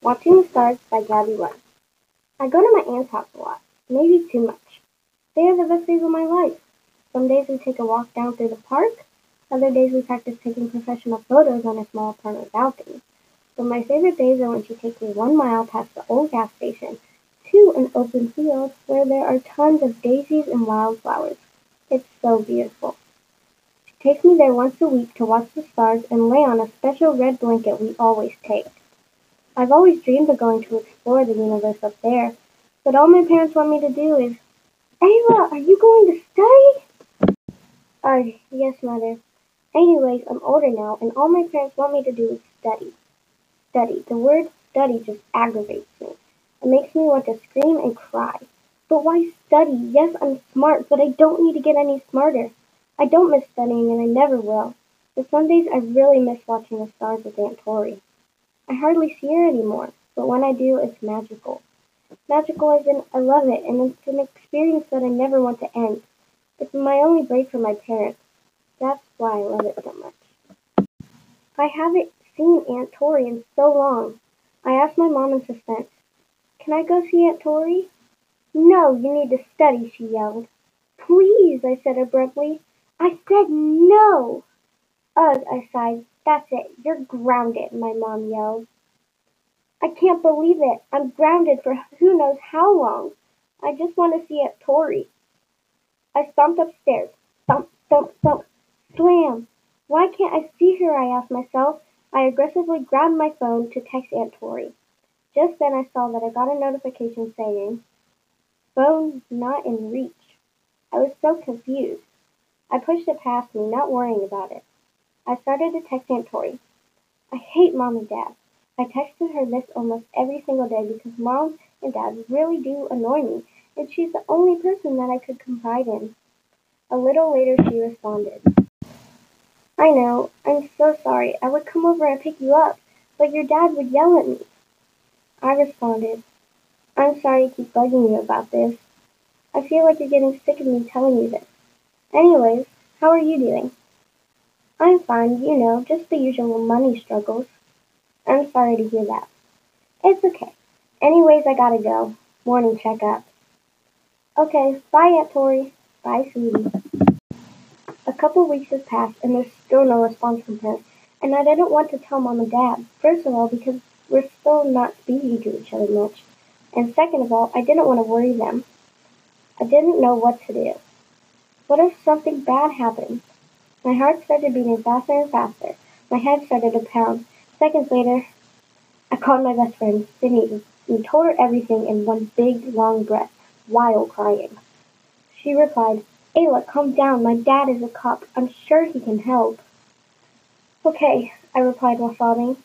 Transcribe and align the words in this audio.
Watching 0.00 0.36
the 0.40 0.48
Stars 0.48 0.78
by 0.88 1.02
Gabby 1.02 1.34
West. 1.34 1.58
I 2.38 2.46
go 2.46 2.60
to 2.60 2.70
my 2.72 2.94
aunt's 2.94 3.10
house 3.10 3.26
a 3.34 3.38
lot, 3.38 3.60
maybe 3.88 4.28
too 4.30 4.46
much. 4.46 4.80
They 5.34 5.48
are 5.48 5.56
the 5.56 5.64
best 5.64 5.88
days 5.88 6.04
of 6.04 6.10
my 6.12 6.22
life. 6.22 6.60
Some 7.12 7.26
days 7.26 7.48
we 7.48 7.58
take 7.58 7.80
a 7.80 7.84
walk 7.84 8.14
down 8.14 8.36
through 8.36 8.50
the 8.50 8.56
park, 8.56 8.92
other 9.50 9.72
days 9.72 9.92
we 9.92 10.02
practice 10.02 10.38
taking 10.38 10.70
professional 10.70 11.18
photos 11.28 11.64
on 11.66 11.78
a 11.78 11.86
small 11.86 12.10
apartment 12.10 12.52
balcony. 12.52 13.00
But 13.56 13.64
my 13.64 13.82
favorite 13.82 14.16
days 14.16 14.40
are 14.40 14.50
when 14.50 14.62
she 14.62 14.76
takes 14.76 15.02
me 15.02 15.08
one 15.08 15.36
mile 15.36 15.66
past 15.66 15.92
the 15.96 16.04
old 16.08 16.30
gas 16.30 16.52
station 16.52 16.98
to 17.50 17.72
an 17.76 17.90
open 17.92 18.30
field 18.30 18.74
where 18.86 19.04
there 19.04 19.26
are 19.26 19.40
tons 19.40 19.82
of 19.82 20.00
daisies 20.00 20.46
and 20.46 20.64
wildflowers. 20.64 21.38
It's 21.90 22.06
so 22.22 22.40
beautiful. 22.40 22.96
She 23.86 23.94
takes 24.00 24.24
me 24.24 24.36
there 24.36 24.54
once 24.54 24.80
a 24.80 24.86
week 24.86 25.12
to 25.14 25.26
watch 25.26 25.48
the 25.56 25.64
stars 25.64 26.04
and 26.08 26.28
lay 26.28 26.44
on 26.44 26.60
a 26.60 26.68
special 26.68 27.16
red 27.16 27.40
blanket 27.40 27.80
we 27.80 27.96
always 27.98 28.34
take. 28.44 28.66
I've 29.58 29.72
always 29.72 30.00
dreamed 30.02 30.30
of 30.30 30.38
going 30.38 30.62
to 30.62 30.78
explore 30.78 31.24
the 31.24 31.32
universe 31.32 31.82
up 31.82 32.00
there, 32.00 32.32
but 32.84 32.94
all 32.94 33.08
my 33.08 33.24
parents 33.26 33.56
want 33.56 33.70
me 33.70 33.80
to 33.80 33.92
do 33.92 34.16
is, 34.16 34.36
Ava, 35.02 35.48
are 35.50 35.58
you 35.58 35.76
going 35.80 36.12
to 36.12 36.20
study? 36.32 37.34
Uh, 38.04 38.38
yes, 38.52 38.80
mother. 38.84 39.18
Anyways, 39.74 40.22
I'm 40.30 40.40
older 40.44 40.70
now, 40.70 40.96
and 41.00 41.10
all 41.16 41.28
my 41.28 41.48
parents 41.50 41.76
want 41.76 41.92
me 41.92 42.04
to 42.04 42.12
do 42.12 42.34
is 42.34 42.40
study. 42.60 42.92
Study. 43.70 44.04
The 44.06 44.16
word 44.16 44.46
study 44.70 45.02
just 45.04 45.18
aggravates 45.34 45.90
me. 46.00 46.10
It 46.62 46.68
makes 46.68 46.94
me 46.94 47.02
want 47.02 47.24
to 47.24 47.40
scream 47.50 47.78
and 47.78 47.96
cry. 47.96 48.38
But 48.88 49.02
why 49.02 49.32
study? 49.48 49.72
Yes, 49.90 50.14
I'm 50.22 50.38
smart, 50.52 50.88
but 50.88 51.00
I 51.00 51.08
don't 51.08 51.42
need 51.42 51.54
to 51.54 51.60
get 51.60 51.74
any 51.74 52.00
smarter. 52.12 52.50
I 52.96 53.06
don't 53.06 53.32
miss 53.32 53.42
studying, 53.54 53.90
and 53.90 54.02
I 54.02 54.04
never 54.04 54.36
will. 54.36 54.76
But 55.16 55.28
some 55.30 55.48
days 55.48 55.66
I 55.66 55.78
really 55.78 56.20
miss 56.20 56.46
watching 56.46 56.78
the 56.78 56.92
stars 56.92 57.24
with 57.24 57.36
Aunt 57.40 57.58
Tori. 57.58 58.00
I 58.68 58.74
hardly 58.74 59.16
see 59.20 59.28
her 59.34 59.48
anymore, 59.48 59.92
but 60.14 60.28
when 60.28 60.44
I 60.44 60.52
do, 60.52 60.78
it's 60.78 61.02
magical. 61.02 61.62
Magical 62.28 62.78
as 62.78 62.86
in 62.86 63.02
I 63.14 63.18
love 63.18 63.48
it, 63.48 63.64
and 63.64 63.90
it's 63.90 64.06
an 64.06 64.20
experience 64.20 64.86
that 64.90 65.02
I 65.02 65.08
never 65.08 65.40
want 65.40 65.60
to 65.60 65.76
end. 65.76 66.02
It's 66.58 66.74
my 66.74 66.96
only 66.96 67.22
break 67.22 67.50
from 67.50 67.62
my 67.62 67.74
parents. 67.74 68.20
That's 68.80 69.02
why 69.16 69.32
I 69.32 69.42
love 69.42 69.66
it 69.66 69.78
so 69.82 69.92
much. 69.94 70.14
I 71.58 71.66
haven't 71.66 72.12
seen 72.36 72.64
Aunt 72.68 72.92
Tori 72.92 73.26
in 73.26 73.44
so 73.56 73.72
long. 73.72 74.20
I 74.64 74.74
asked 74.74 74.98
my 74.98 75.08
mom 75.08 75.32
in 75.32 75.44
suspense, 75.46 75.88
Can 76.60 76.72
I 76.74 76.82
go 76.82 77.02
see 77.08 77.26
Aunt 77.26 77.40
Tori? 77.40 77.88
No, 78.54 78.94
you 78.96 79.12
need 79.12 79.30
to 79.30 79.44
study, 79.54 79.92
she 79.96 80.06
yelled. 80.06 80.48
Please, 80.98 81.64
I 81.64 81.80
said 81.82 81.98
abruptly. 81.98 82.60
I 83.00 83.18
said 83.28 83.48
no. 83.50 84.44
Ugh, 85.16 85.44
I 85.50 85.68
sighed. 85.72 86.04
That's 86.28 86.48
it. 86.52 86.72
You're 86.84 87.00
grounded, 87.00 87.72
my 87.72 87.94
mom 87.94 88.28
yelled. 88.28 88.66
I 89.82 89.88
can't 89.88 90.20
believe 90.20 90.58
it. 90.60 90.82
I'm 90.92 91.08
grounded 91.08 91.60
for 91.62 91.74
who 91.98 92.18
knows 92.18 92.36
how 92.52 92.78
long. 92.78 93.12
I 93.62 93.72
just 93.72 93.96
want 93.96 94.20
to 94.20 94.28
see 94.28 94.42
Aunt 94.42 94.60
Tori. 94.60 95.08
I 96.14 96.28
stomped 96.32 96.60
upstairs. 96.60 97.08
Thump, 97.46 97.70
thump, 97.88 98.12
thump. 98.22 98.44
Slam! 98.94 99.48
Why 99.86 100.08
can't 100.08 100.34
I 100.34 100.50
see 100.58 100.76
her? 100.84 100.94
I 100.94 101.16
asked 101.16 101.30
myself. 101.30 101.80
I 102.12 102.24
aggressively 102.24 102.80
grabbed 102.80 103.16
my 103.16 103.32
phone 103.40 103.70
to 103.70 103.80
text 103.80 104.12
Aunt 104.12 104.34
Tori. 104.34 104.74
Just 105.34 105.58
then 105.58 105.72
I 105.72 105.88
saw 105.94 106.08
that 106.08 106.22
I 106.22 106.28
got 106.28 106.54
a 106.54 106.60
notification 106.60 107.32
saying, 107.38 107.82
Phone 108.74 109.22
not 109.30 109.64
in 109.64 109.90
reach. 109.90 110.36
I 110.92 110.96
was 110.96 111.12
so 111.22 111.36
confused. 111.36 112.04
I 112.70 112.80
pushed 112.80 113.08
it 113.08 113.18
past 113.20 113.54
me, 113.54 113.62
not 113.62 113.90
worrying 113.90 114.24
about 114.24 114.52
it. 114.52 114.62
I 115.28 115.36
started 115.36 115.74
to 115.74 115.82
text 115.82 116.10
Aunt 116.10 116.26
Tori. 116.28 116.58
I 117.30 117.36
hate 117.36 117.74
mom 117.74 117.98
and 117.98 118.08
dad. 118.08 118.34
I 118.78 118.84
texted 118.84 119.34
her 119.34 119.44
this 119.44 119.68
almost 119.76 120.06
every 120.16 120.42
single 120.46 120.70
day 120.70 120.90
because 120.90 121.18
mom 121.18 121.58
and 121.82 121.92
dad 121.92 122.24
really 122.30 122.62
do 122.62 122.88
annoy 122.90 123.20
me, 123.20 123.42
and 123.76 123.92
she's 123.92 124.10
the 124.10 124.24
only 124.26 124.58
person 124.62 124.96
that 124.96 125.10
I 125.10 125.18
could 125.18 125.38
confide 125.38 125.86
in. 125.86 126.14
A 126.90 126.96
little 126.96 127.34
later 127.34 127.62
she 127.62 127.78
responded. 127.78 128.40
I 129.76 129.90
know, 129.90 130.30
I'm 130.46 130.70
so 130.78 130.96
sorry. 131.02 131.36
I 131.42 131.50
would 131.50 131.66
come 131.66 131.84
over 131.84 132.06
and 132.06 132.18
pick 132.18 132.40
you 132.40 132.54
up, 132.54 132.80
but 133.18 133.34
your 133.34 133.44
dad 133.44 133.76
would 133.76 133.90
yell 133.90 134.18
at 134.18 134.26
me. 134.26 134.38
I 135.42 135.56
responded, 135.56 136.22
I'm 136.96 137.20
sorry 137.20 137.50
to 137.50 137.54
keep 137.54 137.74
bugging 137.74 138.08
you 138.08 138.18
about 138.18 138.50
this. 138.50 138.78
I 139.54 139.68
feel 139.68 139.84
like 139.84 140.00
you're 140.00 140.08
getting 140.08 140.40
sick 140.46 140.58
of 140.58 140.66
me 140.66 140.88
telling 140.88 141.18
you 141.18 141.28
this. 141.28 141.44
Anyways, 142.14 142.64
how 142.98 143.10
are 143.10 143.18
you 143.18 143.36
doing? 143.36 143.72
I'm 144.80 145.00
fine, 145.00 145.42
you 145.42 145.56
know, 145.56 145.84
just 145.88 146.08
the 146.08 146.16
usual 146.16 146.58
money 146.58 147.00
struggles. 147.00 147.46
I'm 148.24 148.48
sorry 148.52 148.76
to 148.76 148.88
hear 148.88 149.04
that. 149.06 149.26
It's 150.04 150.22
okay. 150.22 150.52
Anyways, 151.02 151.44
I 151.48 151.54
gotta 151.54 151.82
go. 151.82 152.14
Morning 152.44 152.78
checkup. 152.78 153.24
Okay, 154.36 154.80
bye, 154.92 155.16
Aunt 155.18 155.32
Tori. 155.32 155.72
Bye, 156.04 156.30
sweetie. 156.32 156.70
A 158.06 158.12
couple 158.12 158.48
weeks 158.48 158.70
have 158.70 158.86
passed 158.86 159.18
and 159.20 159.34
there's 159.34 159.52
still 159.66 159.84
no 159.84 160.04
response 160.04 160.44
from 160.44 160.60
her, 160.60 160.76
and 161.20 161.34
I 161.34 161.42
didn't 161.42 161.72
want 161.72 161.90
to 161.90 161.98
tell 161.98 162.20
mom 162.20 162.38
and 162.38 162.50
dad. 162.50 162.86
First 163.02 163.26
of 163.26 163.34
all, 163.34 163.48
because 163.48 163.80
we're 164.08 164.28
still 164.40 164.62
not 164.62 164.96
speaking 165.00 165.42
to 165.42 165.60
each 165.60 165.72
other 165.72 165.90
much, 165.90 166.22
and 166.72 166.94
second 166.94 167.22
of 167.22 167.32
all, 167.32 167.50
I 167.52 167.62
didn't 167.62 167.86
want 167.86 167.98
to 167.98 168.04
worry 168.04 168.32
them. 168.32 168.62
I 169.60 169.64
didn't 169.64 170.00
know 170.00 170.14
what 170.14 170.40
to 170.46 170.52
do. 170.52 170.74
What 171.66 171.80
if 171.80 172.00
something 172.04 172.42
bad 172.42 172.74
happened? 172.74 173.22
My 173.88 173.94
heart 173.94 174.22
started 174.22 174.52
beating 174.52 174.82
faster 174.82 175.14
and 175.14 175.30
faster. 175.30 175.74
My 176.10 176.18
head 176.18 176.44
started 176.44 176.74
to 176.74 176.80
pound. 176.80 177.24
Seconds 177.58 177.90
later, 177.90 178.26
I 179.10 179.16
called 179.16 179.44
my 179.44 179.56
best 179.56 179.78
friend, 179.78 180.06
Sydney, 180.20 180.62
and 180.86 181.02
told 181.02 181.24
her 181.24 181.34
everything 181.40 181.86
in 181.86 182.04
one 182.04 182.30
big, 182.36 182.74
long 182.74 183.04
breath, 183.04 183.32
while 183.66 184.04
crying. 184.04 184.58
She 185.40 185.54
replied, 185.54 186.04
Ayla, 186.36 186.66
calm 186.66 186.92
down. 186.92 187.22
My 187.22 187.34
dad 187.34 187.70
is 187.70 187.82
a 187.82 187.88
cop. 187.88 188.26
I'm 188.36 188.50
sure 188.52 188.84
he 188.84 189.00
can 189.00 189.20
help. 189.20 189.58
Okay, 190.84 191.32
I 191.54 191.60
replied 191.60 191.98
while 191.98 192.14
sobbing. 192.14 192.58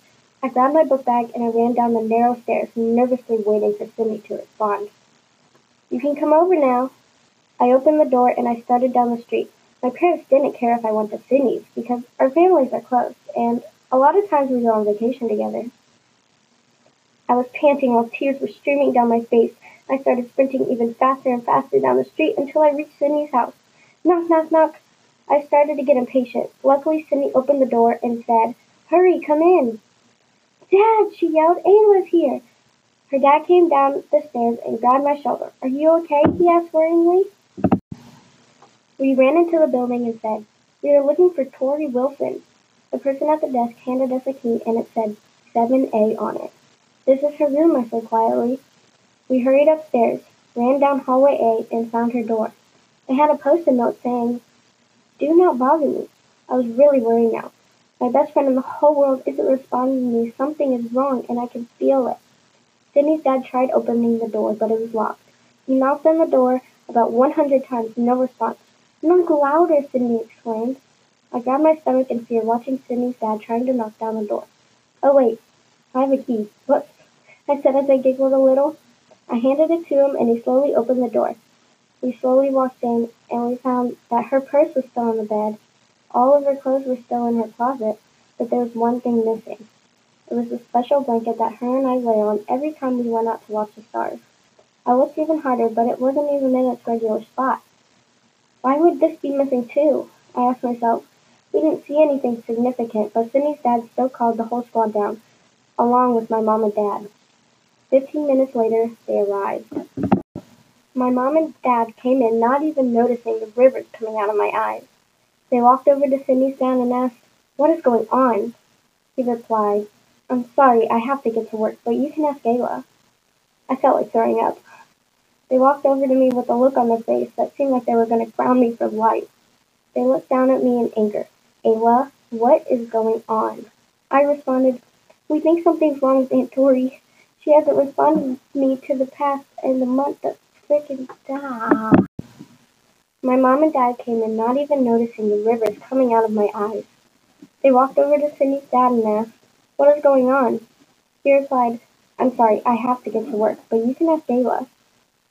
I 0.44 0.50
grabbed 0.50 0.74
my 0.74 0.84
book 0.84 1.06
bag 1.06 1.32
and 1.34 1.42
I 1.42 1.58
ran 1.58 1.74
down 1.74 1.94
the 1.94 2.02
narrow 2.02 2.36
stairs, 2.44 2.68
nervously 2.76 3.38
waiting 3.38 3.76
for 3.78 3.88
Sydney 3.96 4.20
to 4.28 4.40
respond. 4.40 4.90
You 5.90 6.02
can 6.02 6.18
come 6.18 6.34
over 6.34 6.56
now. 6.56 6.92
I 7.62 7.72
opened 7.72 8.02
the 8.02 8.12
door 8.12 8.28
and 8.28 8.46
I 8.46 8.60
started 8.60 8.92
down 8.92 9.16
the 9.16 9.22
street. 9.22 9.50
My 9.84 9.90
parents 9.90 10.30
didn't 10.30 10.54
care 10.54 10.78
if 10.78 10.86
I 10.86 10.94
went 10.94 11.12
to 11.12 11.20
Sydney's 11.28 11.66
because 11.76 12.04
our 12.18 12.30
families 12.30 12.72
are 12.72 12.80
close, 12.80 13.16
and 13.36 13.62
a 13.92 13.98
lot 13.98 14.18
of 14.18 14.30
times 14.30 14.50
we 14.50 14.62
go 14.62 14.72
on 14.72 14.86
vacation 14.86 15.28
together. 15.28 15.66
I 17.28 17.36
was 17.36 17.48
panting 17.54 17.94
while 17.94 18.08
tears 18.08 18.40
were 18.40 18.48
streaming 18.48 18.94
down 18.94 19.10
my 19.10 19.20
face. 19.20 19.52
I 19.90 19.98
started 19.98 20.30
sprinting 20.30 20.70
even 20.70 20.94
faster 20.94 21.34
and 21.34 21.44
faster 21.44 21.82
down 21.82 21.98
the 21.98 22.06
street 22.06 22.38
until 22.38 22.62
I 22.62 22.70
reached 22.72 22.98
Sydney's 22.98 23.32
house. 23.32 23.54
Knock, 24.06 24.30
knock, 24.30 24.54
knock. 24.54 24.80
I 25.30 25.44
started 25.44 25.76
to 25.76 25.84
get 25.84 25.98
impatient. 25.98 26.50
Luckily, 26.64 27.06
Sydney 27.10 27.34
opened 27.34 27.62
the 27.62 27.66
door 27.66 28.00
and 28.02 28.24
said, 28.26 28.56
Hurry, 28.90 29.20
come 29.20 29.42
in. 29.42 29.82
Dad, 30.72 31.14
she 31.18 31.28
yelled, 31.28 31.58
Ayla's 31.66 32.08
here. 32.08 32.40
Her 33.12 33.20
dad 33.20 33.46
came 33.48 33.68
down 33.68 34.02
the 34.12 34.22
stairs 34.30 34.60
and 34.66 34.80
grabbed 34.80 35.04
my 35.04 35.20
shoulder. 35.20 35.52
Are 35.62 35.68
you 35.68 35.90
okay? 36.00 36.24
he 36.38 36.48
asked 36.48 36.72
worryingly. 36.72 37.26
We 39.00 39.16
ran 39.16 39.38
into 39.38 39.58
the 39.58 39.68
building 39.68 40.06
and 40.06 40.20
said, 40.22 40.46
We 40.82 40.96
are 40.96 41.04
looking 41.04 41.32
for 41.32 41.46
Tori 41.46 41.88
Wilson. 41.88 42.44
The 42.92 43.00
person 43.00 43.28
at 43.30 43.42
the 43.42 43.52
desk 43.52 43.76
handed 43.78 44.12
us 44.12 44.28
a 44.28 44.34
key 44.34 44.62
and 44.68 44.78
it 44.78 44.88
said 44.94 45.18
7A 45.56 46.20
on 46.20 46.38
it. 46.38 46.52
This 47.06 47.24
is 47.24 47.34
her 47.40 47.48
room, 47.48 47.76
I 47.76 47.86
said 47.86 48.06
quietly. 48.06 48.60
We 49.28 49.40
hurried 49.40 49.68
upstairs, 49.68 50.22
ran 50.56 50.80
down 50.80 51.00
hallway 51.00 51.38
A, 51.42 51.76
and 51.76 51.92
found 51.92 52.14
her 52.14 52.24
door. 52.24 52.54
It 53.08 53.16
had 53.16 53.32
a 53.32 53.38
post-it 53.38 53.74
note 53.74 54.00
saying, 54.04 54.42
Do 55.20 55.36
not 55.36 55.58
bother 55.58 55.88
me. 55.88 56.08
I 56.48 56.54
was 56.54 56.68
really 56.68 57.00
worried 57.00 57.34
now. 57.34 57.52
My 58.00 58.10
best 58.10 58.34
friend 58.34 58.48
in 58.48 58.56
the 58.56 58.62
whole 58.62 58.94
world 58.94 59.24
isn't 59.26 59.46
responding 59.46 60.12
to 60.12 60.18
me. 60.18 60.34
Something 60.38 60.74
is 60.74 60.94
wrong, 60.94 61.26
and 61.30 61.40
I 61.40 61.48
can 61.48 61.66
feel 61.80 62.08
it. 62.08 62.18
Sydney's 62.94 63.24
dad 63.24 63.44
tried 63.44 63.72
opening 63.72 64.20
the 64.20 64.28
door, 64.28 64.54
but 64.54 64.70
it 64.70 64.80
was 64.80 64.94
locked. 64.94 65.22
He 65.66 65.74
knocked 65.74 66.06
on 66.06 66.20
the 66.20 66.26
door 66.26 66.62
about 66.88 67.12
100 67.12 67.66
times, 67.66 67.98
no 67.98 68.18
response. 68.18 68.58
Knock 69.06 69.30
louder, 69.30 69.82
Sydney 69.92 70.22
exclaimed. 70.22 70.78
I 71.34 71.42
grabbed 71.42 71.64
my 71.64 71.76
stomach 71.76 72.10
in 72.10 72.24
fear, 72.26 72.42
watching 72.42 72.82
Sydney's 72.88 73.18
dad 73.18 73.42
trying 73.42 73.66
to 73.66 73.74
knock 73.74 74.00
down 74.00 74.16
the 74.16 74.26
door. 74.26 74.46
Oh, 75.04 75.14
wait, 75.14 75.42
I 75.94 76.06
have 76.06 76.14
a 76.14 76.18
key. 76.18 76.48
Whoops, 76.68 76.88
I 77.50 77.62
said 77.62 77.76
as 77.76 77.90
I 77.90 77.98
giggled 77.98 78.32
a 78.32 78.38
little. 78.38 78.78
I 79.28 79.40
handed 79.40 79.72
it 79.72 79.88
to 79.90 80.06
him, 80.06 80.16
and 80.16 80.30
he 80.30 80.42
slowly 80.42 80.74
opened 80.74 81.04
the 81.04 81.10
door. 81.10 81.36
We 82.02 82.14
slowly 82.14 82.50
walked 82.50 82.82
in, 82.82 83.10
and 83.30 83.50
we 83.50 83.56
found 83.58 83.98
that 84.10 84.28
her 84.28 84.40
purse 84.40 84.74
was 84.74 84.86
still 84.86 85.10
on 85.10 85.18
the 85.18 85.24
bed. 85.24 85.58
All 86.12 86.34
of 86.34 86.46
her 86.46 86.56
clothes 86.56 86.88
were 86.88 86.96
still 86.96 87.28
in 87.28 87.42
her 87.42 87.50
closet, 87.50 88.00
but 88.38 88.50
there 88.50 88.64
was 88.64 88.74
one 88.74 89.02
thing 89.02 89.26
missing. 89.26 89.68
It 90.32 90.34
was 90.36 90.48
the 90.48 90.60
special 90.60 91.02
blanket 91.02 91.40
that 91.40 91.56
her 91.56 91.78
and 91.78 91.86
I 91.86 91.96
lay 91.96 92.22
on 92.22 92.46
every 92.48 92.72
time 92.72 93.00
we 93.00 93.10
went 93.10 93.28
out 93.28 93.46
to 93.48 93.52
watch 93.52 93.76
the 93.76 93.82
stars. 93.82 94.20
I 94.86 94.94
looked 94.94 95.18
even 95.18 95.40
harder, 95.40 95.68
but 95.68 95.88
it 95.88 96.00
wasn't 96.00 96.32
even 96.32 96.56
in 96.56 96.72
its 96.72 96.88
regular 96.88 97.22
spot. 97.22 97.62
Why 98.64 98.78
would 98.78 99.02
this 99.02 99.20
be 99.20 99.30
missing 99.30 99.68
too? 99.68 100.10
I 100.34 100.44
asked 100.44 100.64
myself. 100.64 101.04
We 101.52 101.60
didn't 101.60 101.86
see 101.86 102.02
anything 102.02 102.42
significant, 102.44 103.14
but 103.14 103.30
Sydney's 103.30 103.60
dad 103.62 103.90
still 103.92 104.08
called 104.08 104.38
the 104.38 104.46
whole 104.46 104.64
squad 104.64 104.94
down, 104.94 105.20
along 105.78 106.16
with 106.16 106.30
my 106.30 106.40
mom 106.40 106.64
and 106.64 106.74
dad. 106.74 107.10
Fifteen 107.90 108.26
minutes 108.26 108.56
later, 108.56 108.92
they 109.06 109.20
arrived. 109.20 109.66
My 110.96 111.10
mom 111.10 111.36
and 111.36 111.62
dad 111.62 111.98
came 111.98 112.22
in, 112.22 112.40
not 112.40 112.64
even 112.64 112.94
noticing 112.94 113.42
the 113.42 113.52
rivers 113.54 113.86
coming 113.92 114.16
out 114.18 114.30
of 114.30 114.38
my 114.38 114.52
eyes. 114.56 114.86
They 115.50 115.60
walked 115.60 115.90
over 115.90 116.08
to 116.08 116.24
Sydney's 116.24 116.58
dad 116.58 116.78
and 116.78 116.94
asked, 116.94 117.18
What 117.58 117.72
is 117.72 117.84
going 117.84 118.08
on? 118.12 118.54
He 119.18 119.24
replied, 119.24 119.88
I'm 120.30 120.46
sorry, 120.56 120.90
I 120.90 121.00
have 121.00 121.22
to 121.24 121.32
get 121.32 121.50
to 121.50 121.58
work, 121.58 121.76
but 121.84 121.96
you 121.96 122.10
can 122.14 122.24
ask 122.24 122.42
Ayla. 122.44 122.86
I 123.70 123.76
felt 123.76 123.98
like 123.98 124.14
throwing 124.14 124.40
up. 124.40 124.58
They 125.50 125.60
walked 125.60 125.86
over 125.86 126.08
to 126.08 126.14
me 126.14 126.30
with 126.30 126.50
a 126.50 126.56
look 126.56 126.78
on 126.78 126.90
their 126.90 127.00
face 127.00 127.32
that 127.38 127.56
seemed 127.56 127.72
like 127.72 127.86
they 127.86 127.96
were 127.96 128.06
going 128.06 128.26
to 128.26 128.32
ground 128.32 128.60
me 128.60 128.76
for 128.76 128.88
life. 128.88 129.28
They 129.94 130.02
looked 130.02 130.30
down 130.30 130.50
at 130.50 130.64
me 130.64 130.80
in 130.80 130.92
anger. 130.98 131.28
Ayla, 131.64 132.12
what 132.30 132.66
is 132.70 132.90
going 132.90 133.24
on? 133.30 133.66
I 134.10 134.24
responded, 134.24 134.82
We 135.28 135.40
think 135.40 135.64
something's 135.64 136.02
wrong 136.02 136.20
with 136.20 136.34
Aunt 136.34 136.52
Tori. 136.52 137.02
She 137.42 137.54
hasn't 137.54 137.78
responded 137.78 138.40
to 138.54 138.60
me 138.60 138.78
to 138.88 138.96
the 138.98 139.06
past 139.06 139.46
and 139.64 139.82
the 139.82 139.86
month 139.86 140.22
that 140.22 140.38
freaking 140.68 141.08
died. 141.28 142.06
My 143.22 143.36
mom 143.36 143.64
and 143.64 143.72
dad 143.72 144.00
came 144.00 144.24
in, 144.24 144.36
not 144.36 144.58
even 144.58 144.84
noticing 144.84 145.30
the 145.30 145.50
rivers 145.50 145.78
coming 145.80 146.14
out 146.14 146.26
of 146.26 146.32
my 146.32 146.50
eyes. 146.54 146.86
They 147.62 147.72
walked 147.72 147.98
over 147.98 148.18
to 148.18 148.36
Sydney's 148.36 148.64
dad 148.64 148.92
and 148.92 149.06
asked, 149.06 149.32
What 149.78 149.96
is 149.96 150.04
going 150.04 150.30
on? 150.30 150.66
He 151.24 151.34
replied, 151.34 151.80
I'm 152.20 152.36
sorry, 152.36 152.62
I 152.66 152.76
have 152.76 153.04
to 153.04 153.10
get 153.10 153.26
to 153.26 153.38
work, 153.38 153.60
but 153.70 153.86
you 153.86 153.96
can 153.96 154.10
ask 154.10 154.26
Ayla. 154.28 154.68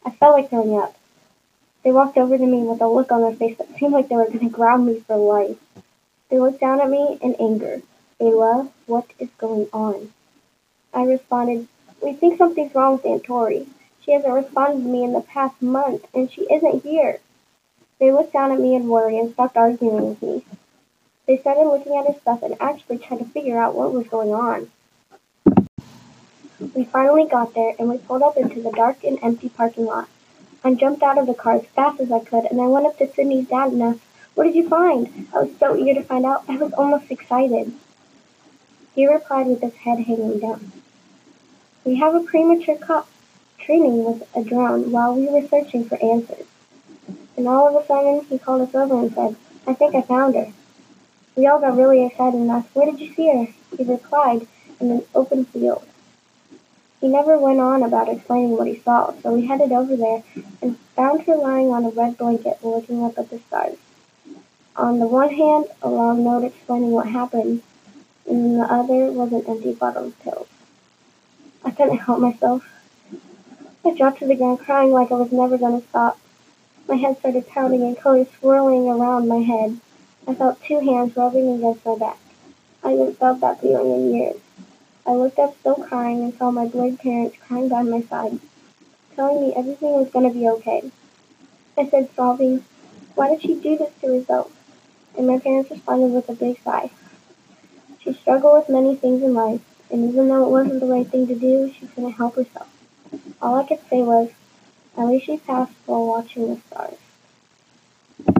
I 0.05 0.11
felt 0.11 0.35
like 0.35 0.51
throwing 0.51 0.79
up. 0.79 0.97
They 1.85 1.93
walked 1.93 2.19
over 2.19 2.37
to 2.37 2.47
me 2.47 2.63
with 2.63 2.81
a 2.81 2.89
look 2.89 3.11
on 3.11 3.23
their 3.23 3.35
face 3.35 3.59
that 3.59 3.77
seemed 3.77 3.93
like 3.93 4.09
they 4.09 4.17
were 4.17 4.27
going 4.27 4.41
to 4.41 4.49
ground 4.49 4.87
me 4.87 5.01
for 5.01 5.17
life. 5.17 5.59
They 6.29 6.39
looked 6.39 6.61
down 6.61 6.81
at 6.81 6.91
me 6.91 7.19
in 7.21 7.35
anger. 7.37 7.83
Ayla, 8.21 8.71
what 8.87 9.07
is 9.19 9.31
going 9.39 9.69
on? 9.73 10.13
I 10.95 11.05
responded, 11.05 11.69
We 12.01 12.13
think 12.13 12.39
something's 12.39 12.75
wrong 12.75 12.95
with 12.95 13.07
Aunt 13.07 13.25
Tori. 13.25 13.67
She 14.01 14.13
hasn't 14.13 14.33
responded 14.33 14.83
to 14.83 14.89
me 14.89 15.05
in 15.05 15.13
the 15.13 15.21
past 15.21 15.61
month, 15.61 16.07
and 16.15 16.31
she 16.31 16.43
isn't 16.43 16.83
here. 16.83 17.21
They 17.99 18.13
looked 18.13 18.33
down 18.33 18.53
at 18.53 18.61
me 18.61 18.75
in 18.75 18.89
worry 18.89 19.19
and 19.19 19.33
stopped 19.33 19.57
arguing 19.57 20.09
with 20.09 20.23
me. 20.23 20.45
They 21.27 21.39
started 21.39 21.69
looking 21.69 21.97
at 21.97 22.07
his 22.07 22.21
stuff 22.21 22.43
and 22.43 22.61
actually 22.61 22.99
tried 22.99 23.19
to 23.19 23.25
figure 23.25 23.59
out 23.59 23.75
what 23.75 23.93
was 23.93 24.09
going 24.09 24.33
on. 24.33 24.71
We 26.75 26.85
finally 26.85 27.27
got 27.27 27.55
there, 27.55 27.75
and 27.77 27.89
we 27.89 27.99
pulled 27.99 28.23
up 28.23 28.37
into 28.37 28.63
the 28.63 28.71
dark 28.71 29.03
and 29.03 29.19
empty 29.21 29.49
parking 29.49 29.85
lot. 29.85 30.09
I 30.63 30.75
jumped 30.75 31.03
out 31.03 31.19
of 31.19 31.27
the 31.27 31.35
car 31.35 31.57
as 31.57 31.67
fast 31.67 31.99
as 31.99 32.13
I 32.13 32.21
could, 32.21 32.45
and 32.45 32.61
I 32.61 32.69
went 32.69 32.87
up 32.87 32.97
to 32.99 33.13
Sydney's 33.13 33.49
dad 33.49 33.73
and 33.73 33.83
asked, 33.83 34.01
What 34.35 34.45
did 34.45 34.55
you 34.55 34.69
find? 34.69 35.29
I 35.35 35.41
was 35.41 35.59
so 35.59 35.77
eager 35.77 35.95
to 35.95 36.07
find 36.07 36.25
out, 36.25 36.45
I 36.49 36.57
was 36.57 36.73
almost 36.75 37.11
excited. 37.11 37.73
He 38.95 39.09
replied 39.09 39.49
with 39.49 39.61
his 39.61 39.75
head 39.75 40.01
hanging 40.01 40.39
down. 40.39 40.71
We 41.85 41.97
have 41.97 42.15
a 42.15 42.21
premature 42.21 42.77
cop 42.77 43.09
training 43.59 44.05
with 44.05 44.29
a 44.37 44.45
drone 44.45 44.93
while 44.93 45.17
we 45.17 45.27
were 45.27 45.49
searching 45.49 45.85
for 45.85 46.01
answers. 46.01 46.47
And 47.37 47.49
all 47.49 47.67
of 47.67 47.83
a 47.83 47.85
sudden, 47.85 48.25
he 48.27 48.39
called 48.39 48.69
us 48.69 48.75
over 48.75 49.01
and 49.01 49.13
said, 49.13 49.35
I 49.67 49.75
think 49.75 49.97
I 49.97 50.03
found 50.03 50.37
her. 50.37 50.53
We 51.35 51.49
all 51.49 51.61
got 51.61 51.77
really 51.77 52.07
excited 52.07 52.39
and 52.39 52.51
asked, 52.53 52.73
Where 52.73 52.87
did 52.87 53.01
you 53.01 53.13
see 53.15 53.33
her? 53.33 53.49
He 53.77 53.83
replied, 53.83 54.47
In 54.79 54.93
an 54.93 55.03
open 55.13 55.45
field. 55.47 55.85
He 57.03 57.09
never 57.09 57.37
went 57.37 57.59
on 57.59 57.83
about 57.83 58.09
explaining 58.09 58.57
what 58.57 58.69
he 58.69 58.79
saw, 58.79 59.13
so 59.21 59.33
we 59.35 59.45
headed 59.45 59.73
over 59.73 59.97
there 59.97 60.23
and 60.63 60.79
found 60.95 61.23
her 61.23 61.35
lying 61.35 61.71
on 61.71 61.85
a 61.85 61.89
red 61.89 62.17
blanket 62.17 62.59
looking 62.63 63.03
up 63.03 63.19
at 63.19 63.29
the 63.29 63.41
stars. 63.41 63.77
On 64.77 65.01
the 65.01 65.09
one 65.09 65.35
hand, 65.35 65.65
a 65.83 65.89
long 65.89 66.23
note 66.23 66.45
explaining 66.45 66.93
what 66.93 67.09
happened, 67.09 67.61
and 68.25 68.39
in 68.47 68.59
the 68.59 68.73
other 68.73 69.11
was 69.11 69.33
an 69.33 69.43
empty 69.49 69.75
bottle 69.75 70.07
of 70.07 70.21
pills. 70.21 70.47
I 71.65 71.73
couldn't 71.73 71.99
help 71.99 72.21
myself. 72.21 72.65
I 73.85 73.95
dropped 73.97 74.21
to 74.21 74.29
the 74.29 74.37
ground 74.37 74.61
crying 74.61 74.93
like 74.93 75.11
I 75.11 75.17
was 75.17 75.33
never 75.33 75.59
going 75.59 75.83
to 75.83 75.89
stop. 75.89 76.21
My 76.87 76.95
head 76.95 77.19
started 77.19 77.49
pounding 77.49 77.83
and 77.83 77.99
colors 77.99 78.29
swirling 78.39 78.87
around 78.87 79.27
my 79.27 79.43
head. 79.43 79.81
I 80.29 80.35
felt 80.37 80.63
two 80.63 80.79
hands 80.79 81.17
rubbing 81.17 81.51
against 81.51 81.85
my 81.85 81.97
back. 81.97 82.19
I 82.85 82.91
hadn't 82.91 83.19
felt 83.19 83.41
that 83.41 83.61
feeling 83.61 83.91
in 83.91 84.15
years. 84.15 84.42
I 85.05 85.15
looked 85.15 85.39
up 85.39 85.59
still 85.59 85.75
crying 85.75 86.23
and 86.23 86.35
saw 86.39 86.51
my 86.51 86.67
blurred 86.67 87.01
parents 87.01 87.37
crying 87.47 87.69
by 87.69 87.83
my 87.83 88.03
side, 88.03 88.39
telling 89.17 89.43
me 89.43 89.55
everything 89.55 89.93
was 89.93 90.11
going 90.11 90.33
to 90.33 90.39
be 90.39 90.49
okay. 90.49 90.91
I 91.77 91.89
said, 91.89 92.09
sobbing, 92.15 92.65
why 93.15 93.31
did 93.31 93.43
she 93.43 93.55
do 93.55 93.77
this 93.77 93.93
to 94.01 94.07
herself? 94.07 94.53
And 95.19 95.27
my 95.27 95.39
parents 95.39 95.71
responded 95.71 96.13
with 96.13 96.29
a 96.29 96.35
big 96.35 96.63
sigh. 96.63 96.91
She 98.01 98.13
struggled 98.13 98.59
with 98.59 98.69
many 98.69 98.95
things 98.95 99.23
in 99.23 99.35
life, 99.35 99.61
and 99.91 100.09
even 100.09 100.29
though 100.29 100.45
it 100.45 100.51
wasn't 100.51 100.81
the 100.81 100.87
right 100.87 101.07
thing 101.07 101.27
to 101.27 101.35
do, 101.35 101.73
she 101.73 101.87
couldn't 101.89 102.13
help 102.13 102.37
herself. 102.37 102.69
All 103.41 103.57
I 103.57 103.65
could 103.67 103.81
say 103.91 104.03
was, 104.03 104.31
at 104.97 105.07
least 105.07 105.27
she 105.27 105.37
passed 105.37 105.73
while 105.87 106.07
watching 106.07 106.49
the 106.49 106.61
stars. 106.69 107.02